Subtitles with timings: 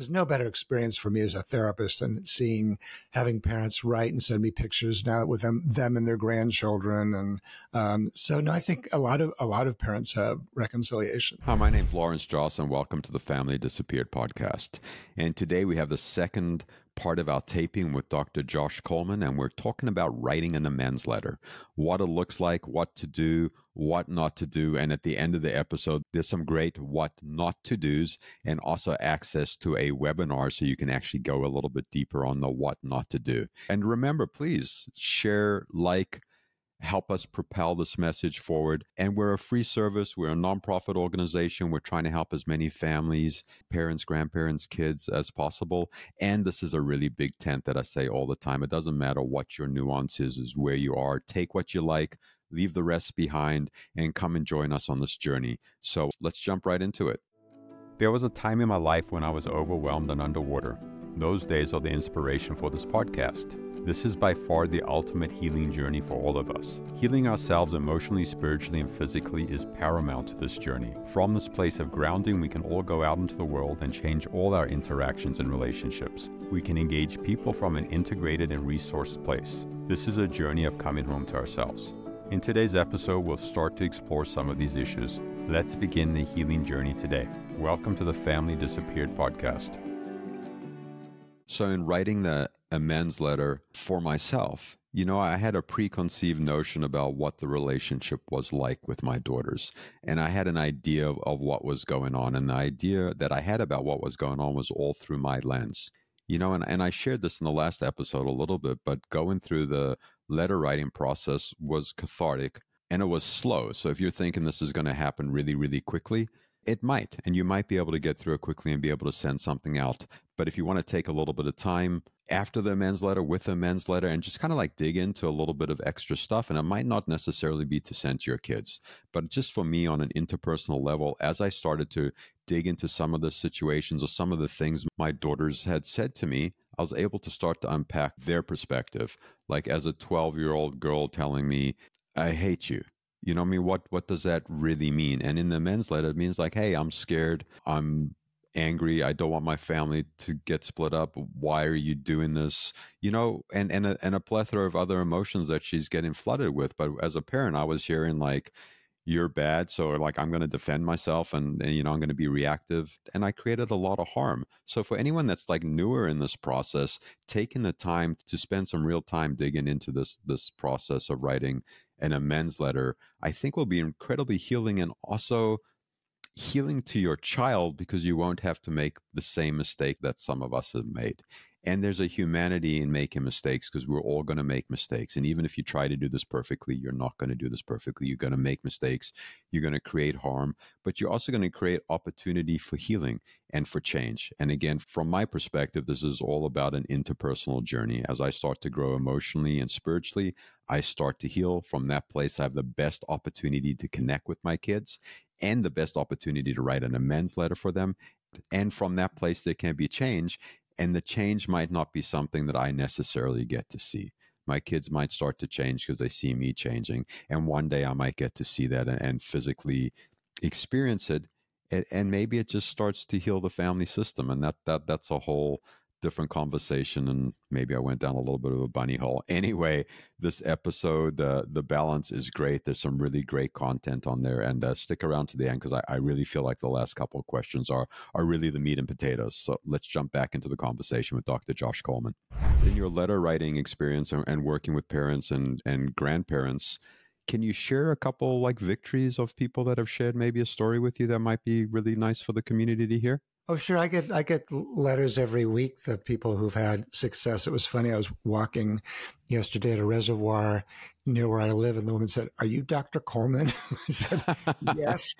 [0.00, 2.78] there's no better experience for me as a therapist than seeing
[3.10, 7.40] having parents write and send me pictures now with them them and their grandchildren and
[7.74, 11.36] um, so no, I think a lot of a lot of parents have reconciliation.
[11.42, 14.78] Hi, my name's Lawrence Joss and welcome to the Family Disappeared podcast.
[15.18, 16.64] And today we have the second
[17.00, 18.42] part of our taping with Dr.
[18.42, 21.38] Josh Coleman, and we're talking about writing an amends letter,
[21.74, 24.76] what it looks like, what to do, what not to do.
[24.76, 28.60] And at the end of the episode, there's some great what not to do's and
[28.60, 32.42] also access to a webinar so you can actually go a little bit deeper on
[32.42, 33.46] the what not to do.
[33.70, 36.20] And remember, please share, like,
[36.80, 38.84] help us propel this message forward.
[38.96, 41.70] And we're a free service, we're a nonprofit organization.
[41.70, 45.90] We're trying to help as many families, parents, grandparents, kids as possible.
[46.20, 48.62] And this is a really big tent that I say all the time.
[48.62, 51.20] It doesn't matter what your nuance is, is where you are.
[51.20, 52.18] Take what you like,
[52.50, 55.58] leave the rest behind, and come and join us on this journey.
[55.80, 57.20] So let's jump right into it.
[57.98, 60.78] There was a time in my life when I was overwhelmed and underwater.
[61.16, 63.56] Those days are the inspiration for this podcast.
[63.84, 66.80] This is by far the ultimate healing journey for all of us.
[66.94, 70.94] Healing ourselves emotionally, spiritually, and physically is paramount to this journey.
[71.12, 74.26] From this place of grounding, we can all go out into the world and change
[74.28, 76.30] all our interactions and relationships.
[76.50, 79.66] We can engage people from an integrated and resourced place.
[79.88, 81.94] This is a journey of coming home to ourselves.
[82.30, 85.20] In today's episode, we'll start to explore some of these issues.
[85.48, 87.28] Let's begin the healing journey today.
[87.58, 89.89] Welcome to the Family Disappeared podcast.
[91.50, 96.84] So, in writing the amends letter for myself, you know, I had a preconceived notion
[96.84, 99.72] about what the relationship was like with my daughters.
[100.04, 102.36] And I had an idea of, of, what was going on.
[102.36, 105.40] And the idea that I had about what was going on was all through my
[105.40, 105.90] lens.
[106.28, 109.10] You know, and, and I shared this in the last episode a little bit, but
[109.10, 109.98] going through the
[110.28, 112.60] letter writing process was cathartic
[112.92, 113.72] and it was slow.
[113.72, 116.28] So if you're thinking this is going to happen really, really quickly,
[116.64, 119.06] it might, and you might be able to get through it quickly and be able
[119.06, 120.06] to send something out.
[120.36, 123.22] But if you want to take a little bit of time after the amends letter,
[123.22, 125.80] with the amends letter, and just kind of like dig into a little bit of
[125.84, 128.80] extra stuff, and it might not necessarily be to send to your kids,
[129.12, 132.12] but just for me on an interpersonal level, as I started to
[132.46, 136.14] dig into some of the situations or some of the things my daughters had said
[136.16, 139.16] to me, I was able to start to unpack their perspective.
[139.48, 141.76] Like as a 12 year old girl telling me,
[142.16, 142.82] I hate you
[143.22, 143.64] you know I mean?
[143.64, 145.22] What what does that really mean?
[145.22, 147.44] And in the amends letter, it means like, hey, I'm scared.
[147.66, 148.14] I'm
[148.54, 149.02] angry.
[149.02, 151.14] I don't want my family to get split up.
[151.38, 152.72] Why are you doing this?
[153.00, 156.54] You know, and and a, and a plethora of other emotions that she's getting flooded
[156.54, 156.76] with.
[156.76, 158.52] But as a parent, I was hearing like,
[159.06, 162.08] you're bad so like i'm going to defend myself and, and, you know i'm going
[162.08, 165.64] to be reactive and i created a lot of harm so for anyone that's like
[165.64, 170.18] newer in this process taking the time to spend some real time digging into this
[170.26, 171.62] this process of writing
[172.00, 175.58] an amends letter, I think will be incredibly healing and also
[176.34, 180.42] healing to your child because you won't have to make the same mistake that some
[180.42, 181.22] of us have made.
[181.64, 185.16] And there's a humanity in making mistakes because we're all going to make mistakes.
[185.16, 187.60] And even if you try to do this perfectly, you're not going to do this
[187.60, 188.06] perfectly.
[188.06, 189.12] You're going to make mistakes.
[189.50, 193.20] You're going to create harm, but you're also going to create opportunity for healing
[193.52, 194.32] and for change.
[194.38, 198.04] And again, from my perspective, this is all about an interpersonal journey.
[198.08, 200.34] As I start to grow emotionally and spiritually,
[200.66, 201.60] I start to heal.
[201.60, 204.98] From that place, I have the best opportunity to connect with my kids
[205.42, 207.96] and the best opportunity to write an amends letter for them.
[208.52, 210.38] And from that place, there can be change
[210.80, 214.12] and the change might not be something that I necessarily get to see.
[214.46, 217.92] My kids might start to change because they see me changing, and one day I
[217.92, 219.92] might get to see that and, and physically
[220.42, 221.24] experience it,
[221.70, 225.10] and, and maybe it just starts to heal the family system, and that that that's
[225.10, 225.60] a whole
[226.00, 229.24] different conversation and maybe I went down a little bit of a bunny hole.
[229.40, 229.86] Anyway,
[230.18, 232.64] this episode, uh, the balance is great.
[232.64, 235.72] There's some really great content on there and uh, stick around to the end because
[235.72, 238.78] I, I, really feel like the last couple of questions are, are really the meat
[238.78, 239.36] and potatoes.
[239.36, 241.54] So let's jump back into the conversation with Dr.
[241.54, 242.14] Josh Coleman.
[242.64, 246.78] In your letter writing experience and, and working with parents and, and grandparents,
[247.26, 250.78] can you share a couple like victories of people that have shared maybe a story
[250.78, 253.22] with you that might be really nice for the community to hear?
[253.50, 253.78] Oh, sure.
[253.78, 257.48] I get I get letters every week of people who've had success.
[257.48, 257.90] It was funny.
[257.90, 258.80] I was walking
[259.28, 260.64] yesterday at a reservoir
[261.06, 263.00] near where I live, and the woman said, "Are you Dr.
[263.00, 263.52] Coleman?"
[263.88, 264.24] I said,
[264.76, 265.14] "Yes."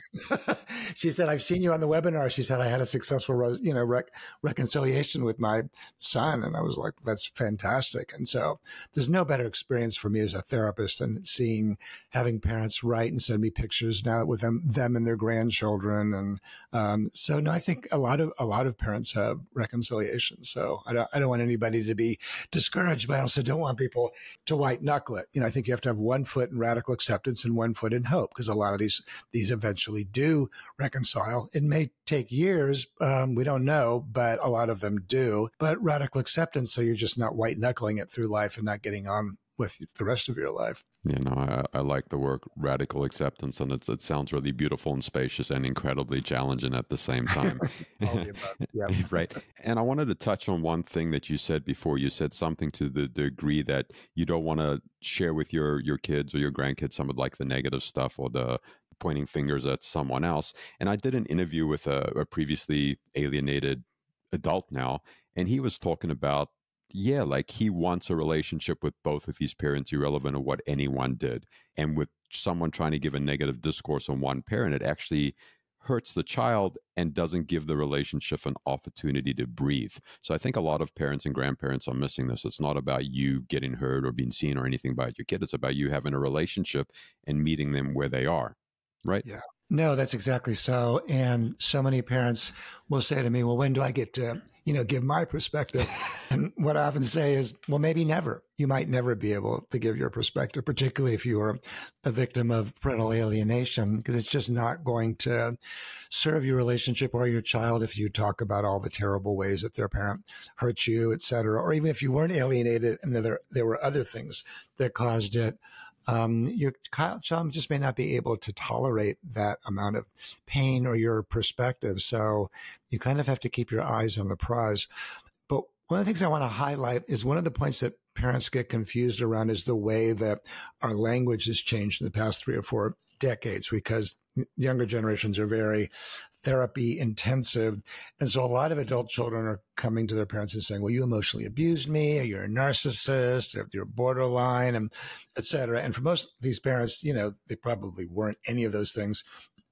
[0.95, 3.75] she said, "I've seen you on the webinar." She said, "I had a successful, you
[3.75, 4.13] know, rec-
[4.43, 5.63] reconciliation with my
[5.97, 8.61] son," and I was like, "That's fantastic." And so,
[8.93, 11.79] there's no better experience for me as a therapist than seeing
[12.11, 16.41] having parents write and send me pictures now with them, them and their grandchildren, and
[16.73, 20.45] um, so no, I think a lot of a lot of parents have reconciliation.
[20.45, 22.19] So I don't I don't want anybody to be
[22.51, 24.11] discouraged, but I also don't want people
[24.47, 25.27] to white knuckle it.
[25.33, 27.57] You know, I think you have have to have one foot in radical acceptance and
[27.57, 31.49] one foot in hope because a lot of these these eventually do reconcile.
[31.53, 35.49] It may take years, um, we don't know, but a lot of them do.
[35.59, 39.09] But radical acceptance, so you're just not white knuckling it through life and not getting
[39.09, 40.85] on with the rest of your life.
[41.03, 45.03] You know, I, I like the word radical acceptance, and it sounds really beautiful and
[45.03, 47.59] spacious and incredibly challenging at the same time.
[49.11, 49.33] right.
[49.65, 51.97] And I wanted to touch on one thing that you said before.
[51.97, 55.97] You said something to the degree that you don't want to share with your your
[55.97, 58.61] kids or your grandkids some of like the negative stuff or the
[58.99, 60.53] pointing fingers at someone else.
[60.79, 63.85] And I did an interview with a, a previously alienated
[64.33, 65.01] adult now,
[65.35, 66.51] and he was talking about
[66.93, 71.15] yeah, like he wants a relationship with both of his parents, irrelevant of what anyone
[71.15, 71.47] did.
[71.77, 75.35] And with someone trying to give a negative discourse on one parent, it actually
[75.85, 79.95] hurts the child and doesn't give the relationship an opportunity to breathe.
[80.21, 82.45] So I think a lot of parents and grandparents are missing this.
[82.45, 85.43] It's not about you getting heard or being seen or anything about your kid.
[85.43, 86.91] It's about you having a relationship
[87.27, 88.57] and meeting them where they are.
[89.05, 89.23] Right?
[89.25, 89.41] Yeah.
[89.73, 91.01] No, that's exactly so.
[91.09, 92.51] And so many parents
[92.89, 95.89] will say to me, well, when do I get to, you know, give my perspective?
[96.31, 98.43] and what I often say is, well, maybe never.
[98.59, 101.61] You might never be able to give your perspective, particularly if you are
[102.03, 105.57] a victim of parental alienation, because it's just not going to
[106.09, 109.75] serve your relationship or your child if you talk about all the terrible ways that
[109.75, 110.25] their parent
[110.57, 111.63] hurt you, et cetera.
[111.63, 114.43] Or even if you weren't alienated and there, there were other things
[114.79, 115.59] that caused it
[116.07, 120.07] um, your child just may not be able to tolerate that amount of
[120.47, 122.01] pain or your perspective.
[122.01, 122.51] So
[122.89, 124.87] you kind of have to keep your eyes on the prize.
[125.49, 127.99] But one of the things I want to highlight is one of the points that
[128.15, 130.41] parents get confused around is the way that
[130.83, 134.17] our language has changed in the past three or four decades because
[134.57, 135.91] younger generations are very
[136.43, 137.81] therapy intensive.
[138.19, 140.91] And so a lot of adult children are coming to their parents and saying, well,
[140.91, 144.93] you emotionally abused me, or you're a narcissist, or you're borderline, and
[145.37, 145.81] et cetera.
[145.81, 149.23] And for most of these parents, you know, they probably weren't any of those things.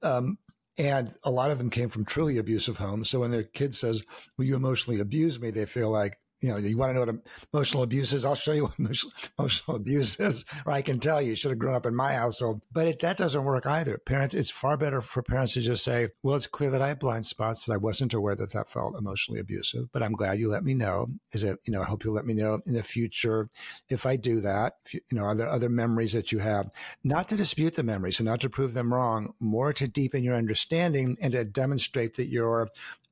[0.03, 0.39] Um,
[0.77, 3.11] and a lot of them came from truly abusive homes.
[3.11, 4.05] So when their kid says,
[4.37, 7.23] well, you emotionally abused me, they feel like, you know, you want to know what
[7.53, 8.25] emotional abuse is?
[8.25, 11.31] I'll show you what emotional, emotional abuse is, or I can tell you.
[11.31, 12.63] You should have grown up in my household.
[12.73, 13.99] But it, that doesn't work either.
[13.99, 17.01] Parents, it's far better for parents to just say, well, it's clear that I have
[17.01, 20.49] blind spots that I wasn't aware that that felt emotionally abusive, but I'm glad you
[20.49, 21.09] let me know.
[21.33, 23.51] Is it, you know, I hope you'll let me know in the future
[23.89, 24.75] if I do that.
[24.91, 26.71] You, you know, are there other memories that you have?
[27.03, 30.35] Not to dispute the memories and not to prove them wrong, more to deepen your
[30.37, 32.69] understanding and to demonstrate that you're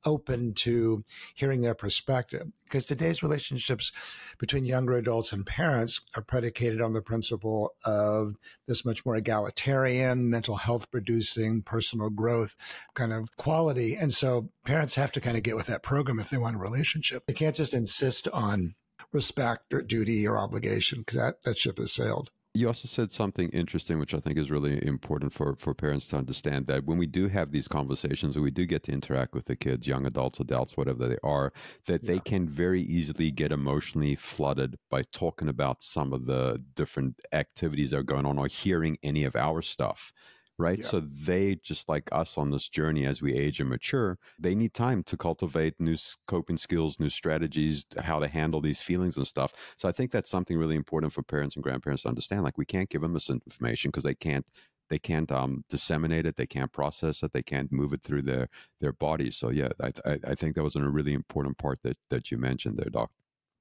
[0.06, 1.04] open to
[1.34, 2.46] hearing their perspective.
[2.64, 3.92] Because today's relationships
[4.38, 8.36] between younger adults and parents are predicated on the principle of
[8.66, 12.56] this much more egalitarian, mental health producing, personal growth
[12.94, 13.96] kind of quality.
[13.96, 16.60] And so parents have to kind of get with that program if they want a
[16.60, 17.24] relationship.
[17.26, 18.74] They can't just insist on
[19.12, 23.50] respect or duty or obligation because that, that ship has sailed you also said something
[23.50, 27.06] interesting, which I think is really important for, for parents to understand that when we
[27.06, 30.40] do have these conversations and we do get to interact with the kids, young adults,
[30.40, 31.52] adults, whatever they are,
[31.86, 32.12] that yeah.
[32.12, 37.90] they can very easily get emotionally flooded by talking about some of the different activities
[37.90, 40.12] that are going on or hearing any of our stuff
[40.58, 40.78] right?
[40.78, 40.86] Yeah.
[40.86, 44.74] So they, just like us on this journey as we age and mature, they need
[44.74, 49.52] time to cultivate new coping skills, new strategies, how to handle these feelings and stuff.
[49.76, 52.42] So I think that's something really important for parents and grandparents to understand.
[52.42, 54.46] Like we can't give them this information because they can't
[54.88, 58.48] they can't um, disseminate it, they can't process it, they can't move it through their
[58.80, 59.36] their bodies.
[59.36, 62.38] So yeah, I, I, I think that was a really important part that that you
[62.38, 63.10] mentioned there, Doc.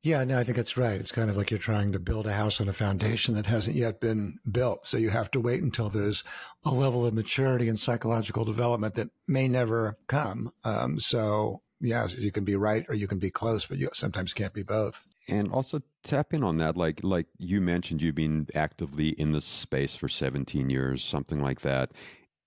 [0.05, 0.99] Yeah, no, I think that's right.
[0.99, 3.75] It's kind of like you're trying to build a house on a foundation that hasn't
[3.75, 4.85] yet been built.
[4.85, 6.23] So you have to wait until there's
[6.63, 10.51] a level of maturity and psychological development that may never come.
[10.63, 14.31] Um, so, yeah, you can be right or you can be close, but you sometimes
[14.31, 15.01] can't be both.
[15.27, 19.45] And also tap in on that, like like you mentioned, you've been actively in this
[19.45, 21.93] space for 17 years, something like that.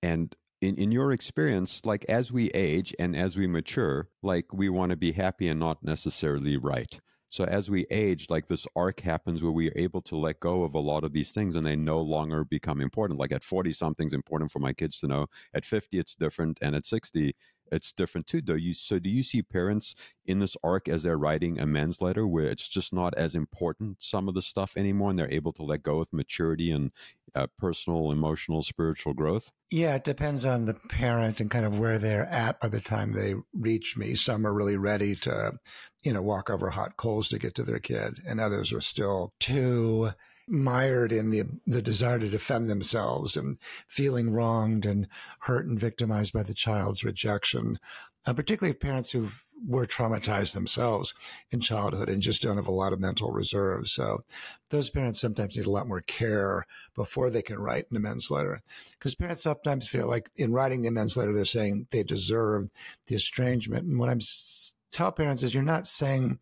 [0.01, 4.69] And in, in your experience, like as we age and as we mature, like we
[4.69, 7.01] want to be happy and not necessarily right.
[7.31, 10.63] So as we age, like this arc happens where we are able to let go
[10.63, 13.19] of a lot of these things and they no longer become important.
[13.19, 15.27] Like at 40, something's important for my kids to know.
[15.53, 16.59] At 50, it's different.
[16.63, 17.35] And at 60,
[17.73, 18.41] it's different too.
[18.41, 19.95] Do you so do you see parents
[20.25, 24.29] in this arc as they're writing amends letter where it's just not as important some
[24.29, 26.93] of the stuff anymore and they're able to let go with maturity and
[27.35, 29.51] uh, personal, emotional, spiritual growth?
[29.71, 33.13] Yeah, it depends on the parent and kind of where they're at by the time
[33.13, 34.15] they reach me.
[34.15, 35.53] Some are really ready to,
[36.05, 39.35] you know, walk over hot coals to get to their kid, and others are still
[39.39, 40.13] too
[40.51, 45.09] mired in the the desire to defend themselves and feeling wronged and
[45.41, 47.79] hurt and victimized by the child's rejection.
[48.27, 51.15] Uh, particularly parents who've were traumatized themselves
[51.51, 53.93] in childhood and just don't have a lot of mental reserves.
[53.93, 54.25] So
[54.71, 58.63] those parents sometimes need a lot more care before they can write an amends letter.
[58.93, 62.69] Because parents sometimes feel like in writing the amends letter, they're saying they deserve
[63.07, 63.87] the estrangement.
[63.87, 64.21] And what I'm
[64.91, 66.39] tell parents is you're not saying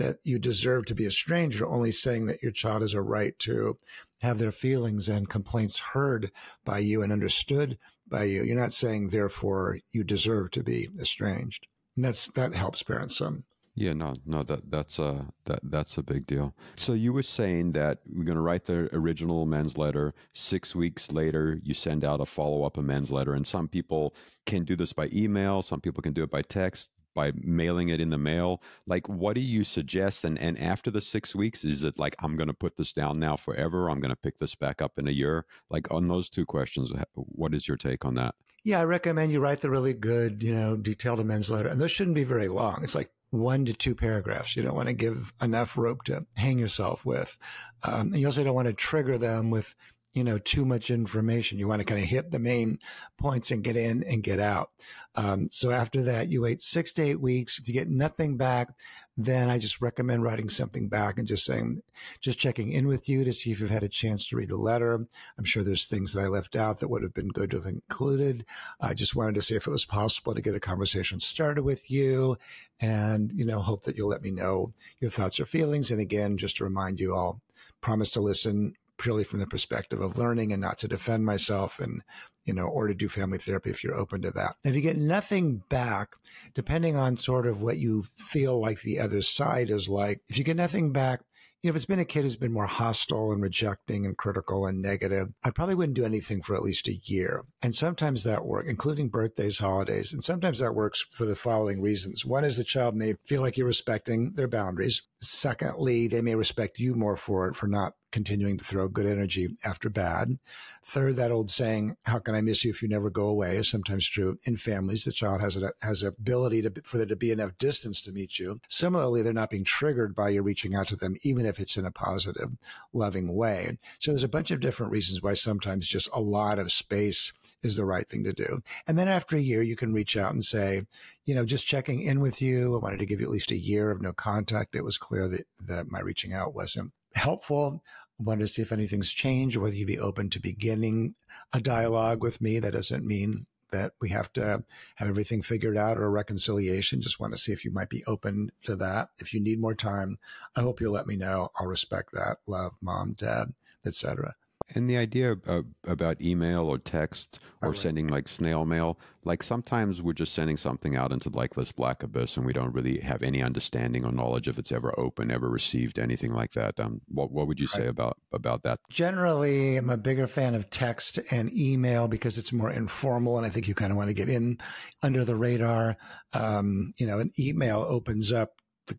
[0.00, 3.38] that you deserve to be a You're only saying that your child has a right
[3.40, 3.76] to
[4.22, 6.32] have their feelings and complaints heard
[6.64, 7.78] by you and understood
[8.08, 8.42] by you.
[8.42, 11.66] You're not saying, therefore, you deserve to be estranged.
[11.96, 13.44] And that's that helps parents some.
[13.74, 16.54] Yeah, no, no, that that's a that that's a big deal.
[16.76, 20.14] So you were saying that we're going to write the original amends letter.
[20.32, 24.14] Six weeks later, you send out a follow up amends letter, and some people
[24.46, 25.60] can do this by email.
[25.60, 29.34] Some people can do it by text by mailing it in the mail like what
[29.34, 32.54] do you suggest and and after the six weeks is it like i'm going to
[32.54, 35.44] put this down now forever i'm going to pick this back up in a year
[35.68, 38.34] like on those two questions what is your take on that
[38.64, 41.90] yeah i recommend you write the really good you know detailed amends letter and this
[41.90, 44.56] shouldn't be very long it's like one to two paragraphs.
[44.56, 47.38] You don't want to give enough rope to hang yourself with.
[47.84, 49.76] Um, and you also don't want to trigger them with
[50.12, 51.58] you know, too much information.
[51.58, 52.78] You want to kind of hit the main
[53.16, 54.70] points and get in and get out.
[55.14, 57.58] Um, so after that, you wait six to eight weeks.
[57.58, 58.70] If you get nothing back,
[59.16, 61.82] then I just recommend writing something back and just saying,
[62.20, 64.56] just checking in with you to see if you've had a chance to read the
[64.56, 65.06] letter.
[65.38, 67.66] I'm sure there's things that I left out that would have been good to have
[67.66, 68.44] included.
[68.80, 71.90] I just wanted to see if it was possible to get a conversation started with
[71.90, 72.38] you
[72.80, 75.90] and, you know, hope that you'll let me know your thoughts or feelings.
[75.90, 77.40] And again, just to remind you, I'll
[77.80, 82.02] promise to listen purely from the perspective of learning and not to defend myself and
[82.44, 84.96] you know or to do family therapy if you're open to that if you get
[84.96, 86.14] nothing back
[86.54, 90.44] depending on sort of what you feel like the other side is like if you
[90.44, 91.20] get nothing back
[91.62, 94.64] you know, if it's been a kid who's been more hostile and rejecting and critical
[94.64, 97.44] and negative, I probably wouldn't do anything for at least a year.
[97.60, 100.10] And sometimes that works, including birthdays, holidays.
[100.10, 102.24] And sometimes that works for the following reasons.
[102.24, 105.02] One is the child may feel like you're respecting their boundaries.
[105.22, 109.56] Secondly, they may respect you more for it, for not continuing to throw good energy
[109.62, 110.38] after bad.
[110.84, 113.68] Third, that old saying, "How can I miss you if you never go away?" is
[113.68, 115.04] sometimes true in families.
[115.04, 118.38] The child has a has ability to for there to be enough distance to meet
[118.38, 118.60] you.
[118.68, 121.84] Similarly, they're not being triggered by you reaching out to them, even if it's in
[121.84, 122.52] a positive,
[122.92, 123.76] loving way.
[123.98, 127.76] So there's a bunch of different reasons why sometimes just a lot of space is
[127.76, 128.62] the right thing to do.
[128.86, 130.86] And then after a year, you can reach out and say,
[131.30, 132.74] you know, just checking in with you.
[132.74, 134.74] I wanted to give you at least a year of no contact.
[134.74, 137.84] It was clear that, that my reaching out wasn't helpful.
[138.18, 141.14] I wanted to see if anything's changed, whether you'd be open to beginning
[141.52, 142.58] a dialogue with me.
[142.58, 144.64] That doesn't mean that we have to
[144.96, 147.00] have everything figured out or reconciliation.
[147.00, 149.10] Just want to see if you might be open to that.
[149.20, 150.18] If you need more time,
[150.56, 151.50] I hope you'll let me know.
[151.60, 152.38] I'll respect that.
[152.48, 153.54] Love, mom, dad,
[153.86, 154.34] etc.
[154.74, 155.36] And the idea
[155.84, 160.96] about email or text or sending like snail mail, like sometimes we're just sending something
[160.96, 164.48] out into like this black abyss and we don't really have any understanding or knowledge
[164.48, 166.78] if it's ever open, ever received, anything like that.
[166.78, 167.88] Um, what, what would you say right.
[167.88, 168.78] about, about that?
[168.90, 173.50] Generally, I'm a bigger fan of text and email because it's more informal and I
[173.50, 174.58] think you kind of want to get in
[175.02, 175.96] under the radar.
[176.32, 178.52] Um, you know, an email opens up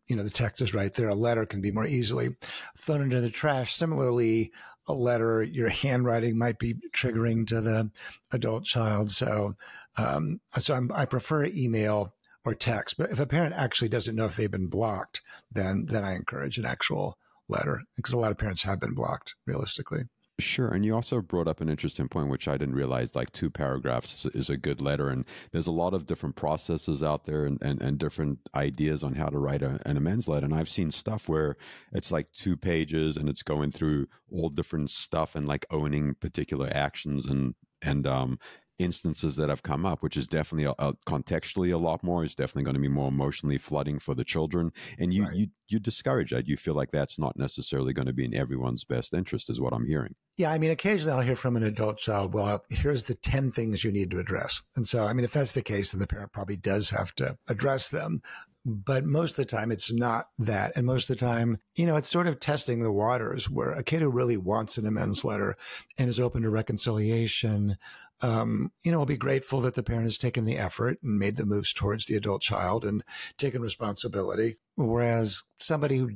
[0.08, 1.10] you know the text is right there.
[1.10, 2.30] A letter can be more easily
[2.78, 3.74] thrown into the trash.
[3.74, 4.52] Similarly,
[4.92, 7.92] a letter, your handwriting might be triggering to the
[8.32, 9.12] adult child.
[9.12, 9.56] So,
[9.98, 12.98] um, so I'm, i prefer email or text.
[12.98, 15.22] But if a parent actually doesn't know if they've been blocked,
[15.52, 17.18] then then I encourage an actual
[17.48, 20.04] letter because a lot of parents have been blocked realistically.
[20.42, 20.70] Sure.
[20.70, 24.26] And you also brought up an interesting point, which I didn't realize like two paragraphs
[24.34, 25.10] is a good letter.
[25.10, 29.16] And there's a lot of different processes out there and, and, and different ideas on
[29.16, 30.46] how to write a, an amends letter.
[30.46, 31.58] And I've seen stuff where
[31.94, 36.70] it's like two pages and it's going through all different stuff and like owning particular
[36.74, 38.40] actions and, and, um,
[38.80, 42.24] instances that have come up, which is definitely a, a, contextually a lot more.
[42.24, 45.36] Is definitely going to be more emotionally flooding for the children, and you right.
[45.36, 46.48] you you discourage that.
[46.48, 49.74] You feel like that's not necessarily going to be in everyone's best interest, is what
[49.74, 50.16] I'm hearing.
[50.38, 53.84] Yeah, I mean, occasionally I'll hear from an adult child, "Well, here's the ten things
[53.84, 56.32] you need to address," and so I mean, if that's the case, then the parent
[56.32, 58.22] probably does have to address them.
[58.64, 60.74] But most of the time, it's not that.
[60.76, 63.84] And most of the time, you know, it's sort of testing the waters where a
[63.84, 65.56] kid who really wants an amends letter
[65.98, 67.78] and is open to reconciliation
[68.22, 71.36] um, you know, I'll be grateful that the parent has taken the effort and made
[71.36, 73.04] the moves towards the adult child and
[73.38, 74.58] taken responsibility.
[74.76, 76.12] Whereas somebody who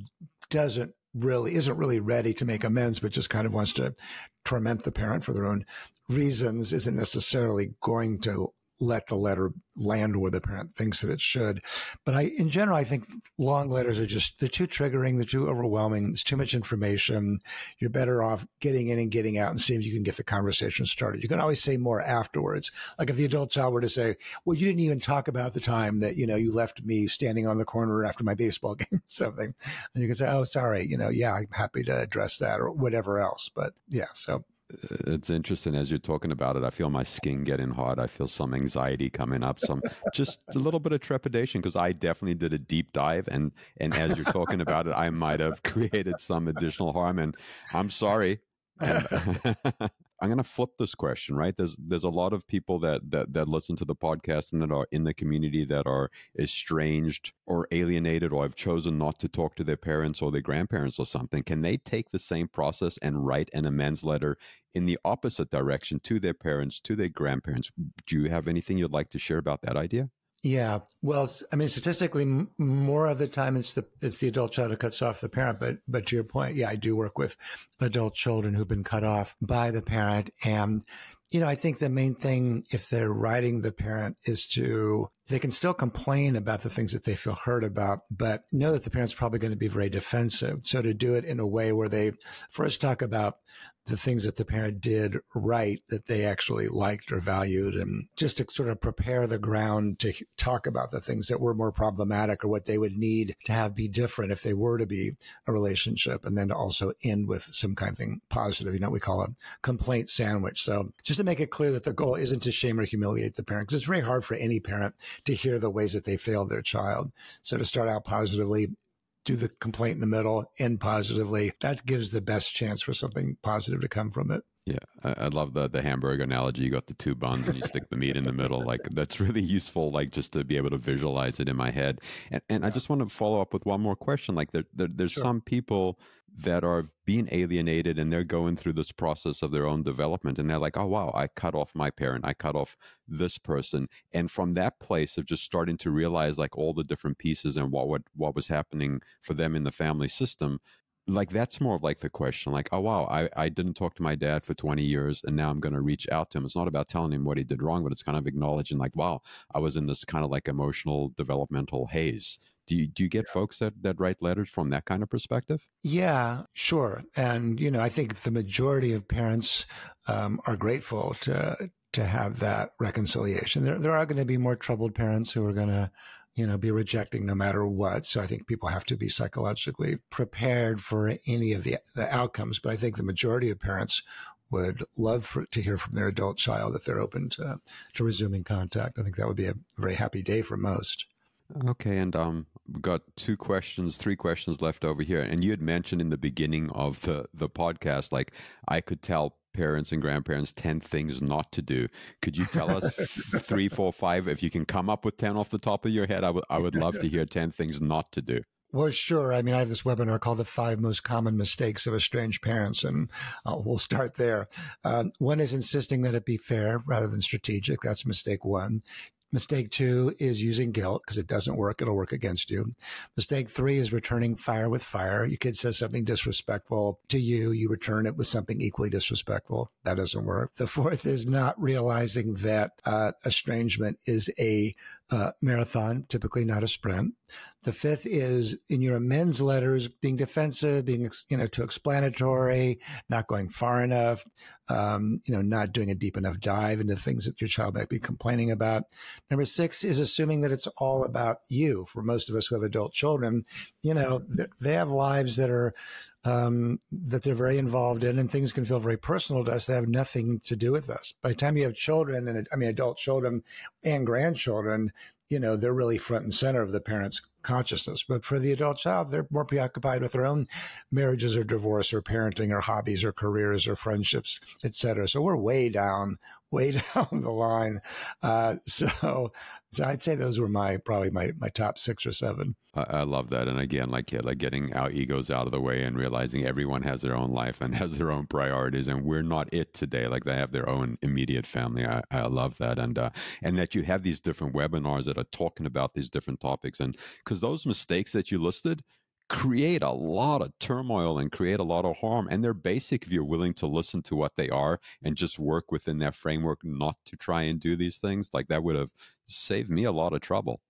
[0.50, 3.94] doesn't really isn't really ready to make amends, but just kind of wants to
[4.44, 5.66] torment the parent for their own
[6.08, 11.22] reasons, isn't necessarily going to let the letter land where the parent thinks that it
[11.22, 11.62] should.
[12.06, 15.16] But I, in general, I think long letters are just, they're too triggering.
[15.16, 16.06] They're too overwhelming.
[16.06, 17.40] There's too much information.
[17.80, 20.24] You're better off getting in and getting out and seeing if you can get the
[20.24, 21.24] conversation started.
[21.24, 22.72] You can always say more afterwards.
[23.00, 25.60] Like if the adult child were to say, well, you didn't even talk about the
[25.60, 28.88] time that, you know, you left me standing on the corner after my baseball game,
[28.92, 29.54] or something.
[29.94, 32.72] And you can say, oh, sorry, you know, yeah, I'm happy to address that or
[32.72, 33.50] whatever else.
[33.54, 36.64] But yeah, so it's interesting as you're talking about it.
[36.64, 38.00] I feel my skin getting hot.
[38.00, 39.82] I feel some anxiety coming up, some
[40.14, 43.94] just a little bit of trepidation because I definitely did a deep dive, and and
[43.94, 47.20] as you're talking about it, I might have created some additional harm.
[47.20, 47.36] And
[47.74, 48.40] I'm sorry.
[48.80, 49.56] And,
[50.22, 51.56] I'm going to flip this question, right?
[51.56, 54.72] There's there's a lot of people that that that listen to the podcast and that
[54.72, 59.56] are in the community that are estranged or alienated or have chosen not to talk
[59.56, 61.44] to their parents or their grandparents or something.
[61.44, 64.38] Can they take the same process and write an amends letter
[64.74, 67.72] in the opposite direction to their parents, to their grandparents?
[68.08, 70.10] Do you have anything you'd like to share about that idea?
[70.46, 74.70] Yeah, well, I mean, statistically, more of the time it's the it's the adult child
[74.70, 75.60] who cuts off the parent.
[75.60, 77.36] But but to your point, yeah, I do work with
[77.82, 80.84] adult children who've been cut off by the parent, and
[81.32, 85.40] you know, I think the main thing if they're writing the parent is to they
[85.40, 88.92] can still complain about the things that they feel hurt about, but know that the
[88.92, 90.60] parent's probably going to be very defensive.
[90.62, 92.12] So to do it in a way where they
[92.52, 93.38] first talk about
[93.86, 98.38] the things that the parent did right that they actually liked or valued and just
[98.38, 102.44] to sort of prepare the ground to talk about the things that were more problematic
[102.44, 105.12] or what they would need to have be different if they were to be
[105.46, 108.74] a relationship and then to also end with some kind of thing positive.
[108.74, 109.30] You know we call a
[109.62, 110.64] complaint sandwich.
[110.64, 113.44] So just to make it clear that the goal isn't to shame or humiliate the
[113.44, 116.50] parent because it's very hard for any parent to hear the ways that they failed
[116.50, 117.12] their child.
[117.44, 118.70] So to start out positively
[119.26, 121.52] do the complaint in the middle, end positively.
[121.62, 124.44] That gives the best chance for something positive to come from it.
[124.66, 126.64] Yeah, I, I, love the the hamburger analogy.
[126.64, 128.66] You got the two buns and you stick the meat in the middle.
[128.66, 129.92] Like that's really useful.
[129.92, 132.02] Like just to be able to visualize it in my head.
[132.32, 132.68] And and yeah.
[132.68, 134.34] I just want to follow up with one more question.
[134.34, 135.24] Like there, there there's sure.
[135.24, 136.00] some people
[136.38, 140.50] that are being alienated and they're going through this process of their own development and
[140.50, 142.76] they're like oh wow i cut off my parent i cut off
[143.08, 147.18] this person and from that place of just starting to realize like all the different
[147.18, 150.60] pieces and what what, what was happening for them in the family system
[151.08, 154.04] like that's more of like the question like oh wow I, I didn't talk to
[154.04, 156.46] my dad for 20 years and now i'm going to reach out to him.
[156.46, 158.96] It's not about telling him what he did wrong but it's kind of acknowledging like
[158.96, 159.22] wow
[159.54, 163.26] i was in this kind of like emotional developmental haze do you do you get
[163.28, 163.34] yeah.
[163.34, 165.68] folks that that write letters from that kind of perspective?
[165.84, 167.04] Yeah, sure.
[167.16, 169.66] And you know, I think the majority of parents
[170.08, 173.64] um, are grateful to to have that reconciliation.
[173.64, 175.92] There there are going to be more troubled parents who are going to
[176.36, 178.06] you know, be rejecting no matter what.
[178.06, 182.60] So I think people have to be psychologically prepared for any of the, the outcomes.
[182.60, 184.02] But I think the majority of parents
[184.52, 187.60] would love for, to hear from their adult child if they're open to,
[187.94, 189.00] to resuming contact.
[189.00, 191.06] I think that would be a very happy day for most.
[191.68, 195.22] Okay, and um, we've got two questions, three questions left over here.
[195.22, 198.32] And you had mentioned in the beginning of the the podcast, like
[198.68, 201.88] I could tell parents and grandparents 10 things not to do.
[202.22, 202.94] Could you tell us
[203.40, 204.28] three, four, five?
[204.28, 206.44] If you can come up with 10 off the top of your head, I would
[206.50, 208.42] I would love to hear 10 things not to do.
[208.76, 209.34] Well, sure.
[209.34, 212.84] I mean, I have this webinar called The Five Most Common Mistakes of Estranged Parents,
[212.84, 213.10] and
[213.46, 214.50] uh, we'll start there.
[214.84, 217.80] Uh, one is insisting that it be fair rather than strategic.
[217.80, 218.82] That's mistake one.
[219.36, 221.82] Mistake two is using guilt because it doesn't work.
[221.82, 222.74] It'll work against you.
[223.18, 225.26] Mistake three is returning fire with fire.
[225.26, 227.52] Your kid says something disrespectful to you.
[227.52, 229.70] You return it with something equally disrespectful.
[229.84, 230.56] That doesn't work.
[230.56, 234.74] The fourth is not realizing that uh, estrangement is a
[235.12, 237.14] uh, marathon, typically not a sprint.
[237.64, 243.28] The fifth is in your amends letters, being defensive, being you know too explanatory, not
[243.28, 244.26] going far enough,
[244.68, 247.90] um, you know, not doing a deep enough dive into things that your child might
[247.90, 248.84] be complaining about.
[249.30, 251.86] Number six is assuming that it's all about you.
[251.86, 253.46] For most of us who have adult children,
[253.84, 254.24] you know,
[254.60, 255.74] they have lives that are
[256.26, 259.68] um, that they're very involved in, and things can feel very personal to us.
[259.68, 261.14] They have nothing to do with us.
[261.22, 263.44] By the time you have children, and I mean adult children
[263.84, 264.92] and grandchildren,
[265.30, 268.04] you know they're really front and center of the parents' consciousness.
[268.04, 270.48] But for the adult child, they're more preoccupied with their own
[270.92, 275.08] marriages or divorce or parenting or hobbies or careers or friendships, etc.
[275.08, 276.18] So we're way down
[276.56, 277.82] way down the line.
[278.24, 279.32] Uh, so,
[279.72, 282.56] so I'd say those were my probably my my top six or seven.
[282.74, 285.62] I, I love that, and again, like yeah, like getting our egos out of the
[285.62, 289.22] way and realizing everyone has their own life and has their own priorities, and we're
[289.22, 290.08] not it today.
[290.08, 291.86] Like they have their own immediate family.
[291.86, 293.10] I, I love that, and uh,
[293.44, 296.98] and that you have these different webinars that are talking about these different topics, and
[297.24, 298.82] because those mistakes that you listed
[299.30, 302.28] create a lot of turmoil and create a lot of harm.
[302.30, 305.72] And they're basic if you're willing to listen to what they are and just work
[305.72, 308.30] within their framework, not to try and do these things.
[308.34, 308.92] Like that would have
[309.26, 310.62] saved me a lot of trouble.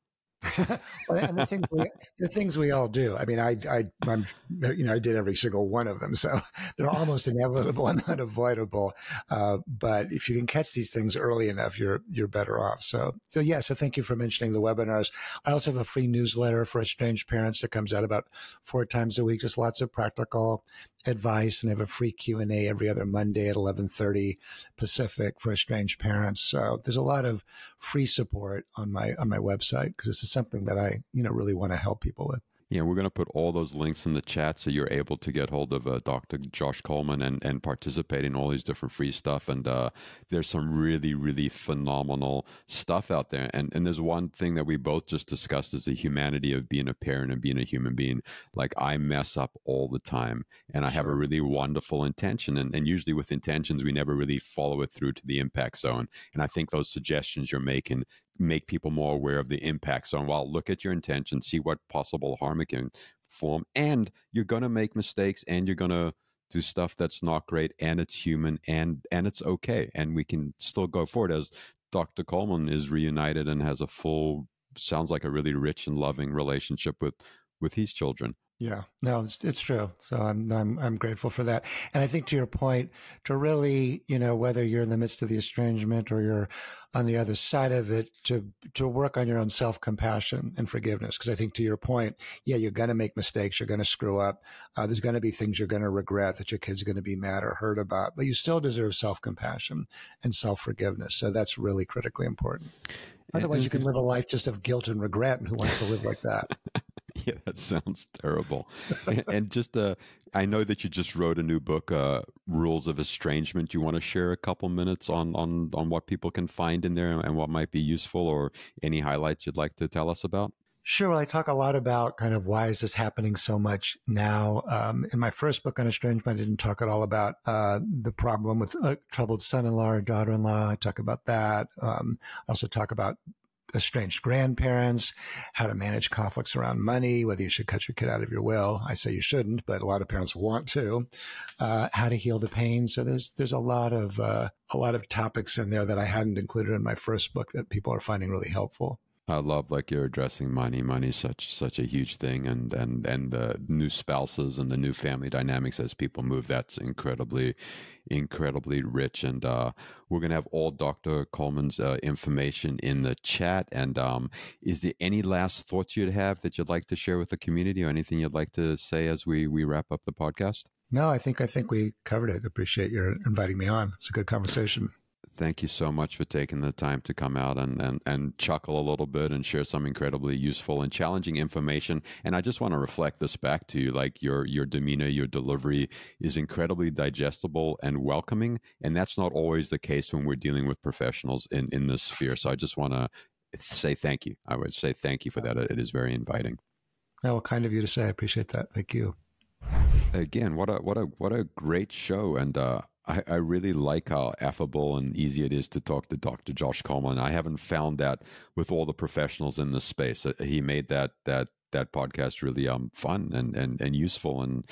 [1.09, 1.85] well, and the things, we,
[2.19, 3.17] the things we all do.
[3.17, 6.41] I mean, I, I, I'm, you know, I did every single one of them, so
[6.77, 8.93] they're almost inevitable and unavoidable.
[9.29, 12.83] Uh, but if you can catch these things early enough, you're you're better off.
[12.83, 13.59] So, so yeah.
[13.59, 15.11] So thank you for mentioning the webinars.
[15.45, 18.25] I also have a free newsletter for estranged parents that comes out about
[18.63, 19.41] four times a week.
[19.41, 20.63] Just lots of practical
[21.05, 24.37] advice and have a free Q&A every other Monday at 11:30
[24.77, 26.41] Pacific for estranged parents.
[26.41, 27.43] So there's a lot of
[27.77, 31.31] free support on my on my website because this is something that I, you know,
[31.31, 32.41] really want to help people with.
[32.71, 35.31] Yeah, we're going to put all those links in the chat so you're able to
[35.31, 36.39] get hold of uh, Dr.
[36.39, 39.47] Josh Coleman and, and participate in all these different free stuff.
[39.47, 39.91] And uh,
[40.31, 43.51] there's some really, really phenomenal stuff out there.
[43.53, 46.87] And, and there's one thing that we both just discussed is the humanity of being
[46.87, 48.21] a parent and being a human being.
[48.55, 50.95] Like I mess up all the time and I sure.
[50.95, 52.57] have a really wonderful intention.
[52.57, 56.07] And, and usually with intentions, we never really follow it through to the impact zone.
[56.33, 58.05] And I think those suggestions you're making
[58.37, 60.27] make people more aware of the impact zone.
[60.27, 62.91] Well, look at your intention, see what possible harm it can
[63.29, 66.13] form, and you're to make mistakes, and you're to
[66.51, 70.53] do stuff that's not great, and it's human, and and it's okay, and we can
[70.57, 71.51] still go forward as
[71.91, 72.23] Dr.
[72.23, 76.95] Coleman is reunited and has a full, sounds like a really rich and loving relationship
[77.01, 77.15] with
[77.61, 78.35] with his children.
[78.57, 79.91] Yeah, no, it's, it's true.
[79.99, 81.65] So I'm, I'm, I'm grateful for that.
[81.93, 82.89] And I think to your point,
[83.25, 86.47] to really, you know, whether you're in the midst of the estrangement or you're
[86.93, 90.69] on the other side of it, to, to work on your own self compassion and
[90.69, 91.17] forgiveness.
[91.17, 92.15] Cause I think to your point,
[92.45, 93.59] yeah, you're going to make mistakes.
[93.59, 94.41] You're going to screw up.
[94.77, 97.01] Uh, there's going to be things you're going to regret that your kid's going to
[97.01, 99.85] be mad or hurt about, but you still deserve self compassion
[100.23, 101.13] and self forgiveness.
[101.13, 102.71] So that's really critically important.
[103.33, 105.39] Otherwise, you can live a life just of guilt and regret.
[105.39, 106.51] And who wants to live like that?
[107.27, 108.67] yeah, that sounds terrible.
[109.27, 109.95] and, just, uh,
[110.33, 113.69] I know that you just wrote a new book, uh, Rules of Estrangement.
[113.69, 116.85] Do you want to share a couple minutes on, on, on what people can find
[116.85, 118.51] in there and what might be useful or
[118.83, 120.53] any highlights you'd like to tell us about?
[120.87, 121.09] Sure.
[121.09, 124.61] Well, I talk a lot about kind of why is this happening so much now.
[124.67, 128.11] Um, in my first book on estrangement, I didn't talk at all about uh, the
[128.11, 130.69] problem with a troubled son-in-law or daughter-in-law.
[130.69, 131.69] I talk about that.
[131.81, 133.17] Um, I also talk about
[133.75, 135.13] estranged grandparents,
[135.53, 138.41] how to manage conflicts around money, whether you should cut your kid out of your
[138.41, 138.81] will.
[138.87, 141.07] I say you shouldn't, but a lot of parents want to.
[141.59, 142.87] Uh, how to heal the pain.
[142.87, 146.05] So there's there's a lot of uh, a lot of topics in there that I
[146.05, 148.99] hadn't included in my first book that people are finding really helpful.
[149.27, 150.83] I love like you're addressing money.
[150.83, 154.77] Money is such such a huge thing, and and and the new spouses and the
[154.77, 156.47] new family dynamics as people move.
[156.47, 157.55] That's incredibly,
[158.05, 159.23] incredibly rich.
[159.23, 159.71] And uh,
[160.09, 161.25] we're gonna have all Dr.
[161.25, 163.67] Coleman's uh, information in the chat.
[163.71, 164.29] And um,
[164.61, 167.83] is there any last thoughts you'd have that you'd like to share with the community,
[167.83, 170.65] or anything you'd like to say as we we wrap up the podcast?
[170.91, 172.45] No, I think I think we covered it.
[172.45, 173.93] Appreciate your inviting me on.
[173.95, 174.91] It's a good conversation
[175.35, 178.79] thank you so much for taking the time to come out and, and, and chuckle
[178.79, 182.01] a little bit and share some incredibly useful and challenging information.
[182.23, 183.91] And I just want to reflect this back to you.
[183.91, 188.59] Like your, your demeanor, your delivery is incredibly digestible and welcoming.
[188.81, 192.35] And that's not always the case when we're dealing with professionals in, in this sphere.
[192.35, 193.09] So I just want to
[193.59, 194.35] say thank you.
[194.47, 195.57] I would say thank you for that.
[195.57, 196.59] It is very inviting.
[197.23, 198.03] Oh, kind of you to say.
[198.03, 198.73] I appreciate that.
[198.73, 199.15] Thank you.
[200.13, 204.09] Again, what a what a what a great show, and uh, I, I, really like
[204.09, 206.53] how affable and easy it is to talk to Dr.
[206.53, 207.19] Josh Coleman.
[207.19, 208.21] I haven't found that
[208.55, 210.25] with all the professionals in this space.
[210.25, 214.65] Uh, he made that that that podcast really um fun and and and useful and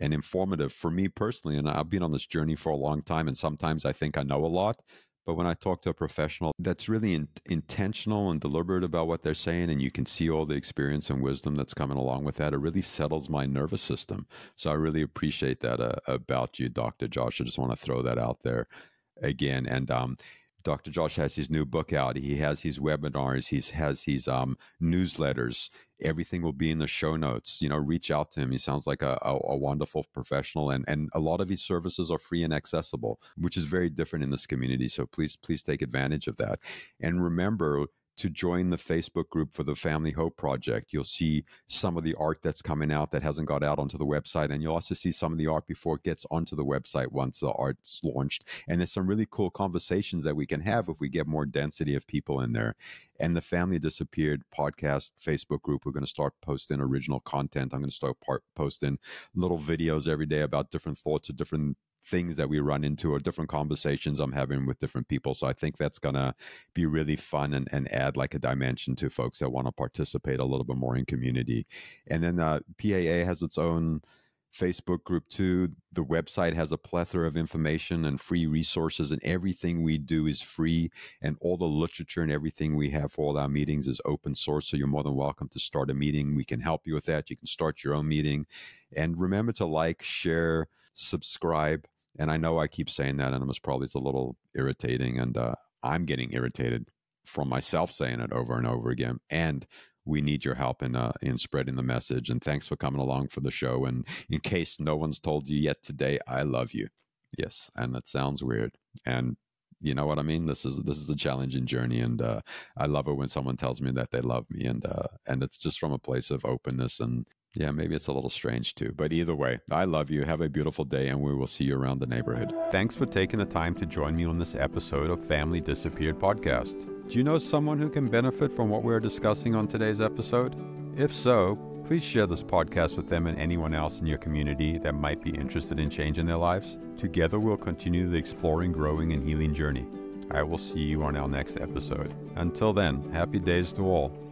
[0.00, 1.56] and informative for me personally.
[1.56, 4.22] And I've been on this journey for a long time, and sometimes I think I
[4.22, 4.80] know a lot,
[5.28, 9.22] but when I talk to a professional that's really in, intentional and deliberate about what
[9.22, 12.36] they're saying, and you can see all the experience and wisdom that's coming along with
[12.36, 14.26] that, it really settles my nervous system.
[14.56, 17.08] So I really appreciate that uh, about you, Dr.
[17.08, 17.42] Josh.
[17.42, 18.68] I just want to throw that out there
[19.20, 19.66] again.
[19.66, 20.16] And um,
[20.64, 20.90] Dr.
[20.90, 22.16] Josh has his new book out.
[22.16, 23.48] He has his webinars.
[23.48, 25.70] He has his um, newsletters.
[26.02, 27.62] Everything will be in the show notes.
[27.62, 28.50] You know, reach out to him.
[28.50, 32.10] He sounds like a, a, a, wonderful professional, and and a lot of his services
[32.10, 34.88] are free and accessible, which is very different in this community.
[34.88, 36.58] So please, please take advantage of that.
[37.00, 37.86] And remember,
[38.18, 40.92] to join the Facebook group for the Family Hope Project.
[40.92, 44.04] You'll see some of the art that's coming out that hasn't got out onto the
[44.04, 44.50] website.
[44.50, 47.40] And you'll also see some of the art before it gets onto the website once
[47.40, 48.44] the art's launched.
[48.68, 51.94] And there's some really cool conversations that we can have if we get more density
[51.94, 52.74] of people in there.
[53.20, 57.72] And the Family Disappeared podcast Facebook group, we're going to start posting original content.
[57.72, 58.98] I'm going to start part, posting
[59.34, 61.76] little videos every day about different thoughts of different
[62.08, 65.34] things that we run into or different conversations I'm having with different people.
[65.34, 66.34] So I think that's going to
[66.74, 70.40] be really fun and, and add like a dimension to folks that want to participate
[70.40, 71.66] a little bit more in community.
[72.06, 74.02] And then uh, PAA has its own
[74.56, 75.70] Facebook group too.
[75.92, 80.40] The website has a plethora of information and free resources, and everything we do is
[80.40, 80.90] free.
[81.20, 84.68] And all the literature and everything we have for all our meetings is open source.
[84.68, 86.34] So you're more than welcome to start a meeting.
[86.34, 87.30] We can help you with that.
[87.30, 88.46] You can start your own meeting.
[88.96, 91.86] And remember to like, share, subscribe.
[92.18, 95.36] And I know I keep saying that, and it's probably it's a little irritating, and
[95.36, 96.90] uh, I'm getting irritated
[97.24, 99.20] from myself saying it over and over again.
[99.30, 99.66] And
[100.04, 102.30] we need your help in uh, in spreading the message.
[102.30, 103.84] And thanks for coming along for the show.
[103.84, 106.88] And in case no one's told you yet today, I love you.
[107.36, 108.76] Yes, and that sounds weird.
[109.04, 109.36] And
[109.80, 110.46] you know what I mean.
[110.46, 112.40] This is this is a challenging journey, and uh,
[112.76, 115.58] I love it when someone tells me that they love me, and uh, and it's
[115.58, 118.92] just from a place of openness and yeah, maybe it's a little strange too.
[118.96, 120.24] But either way, I love you.
[120.24, 122.54] Have a beautiful day, and we will see you around the neighborhood.
[122.70, 126.86] Thanks for taking the time to join me on this episode of Family Disappeared Podcast.
[127.08, 130.54] Do you know someone who can benefit from what we're discussing on today's episode?
[130.96, 134.92] If so, please share this podcast with them and anyone else in your community that
[134.92, 136.78] might be interested in changing their lives.
[136.98, 139.86] Together, we'll continue the exploring, growing, and healing journey.
[140.30, 142.14] I will see you on our next episode.
[142.36, 144.27] Until then, happy days to all.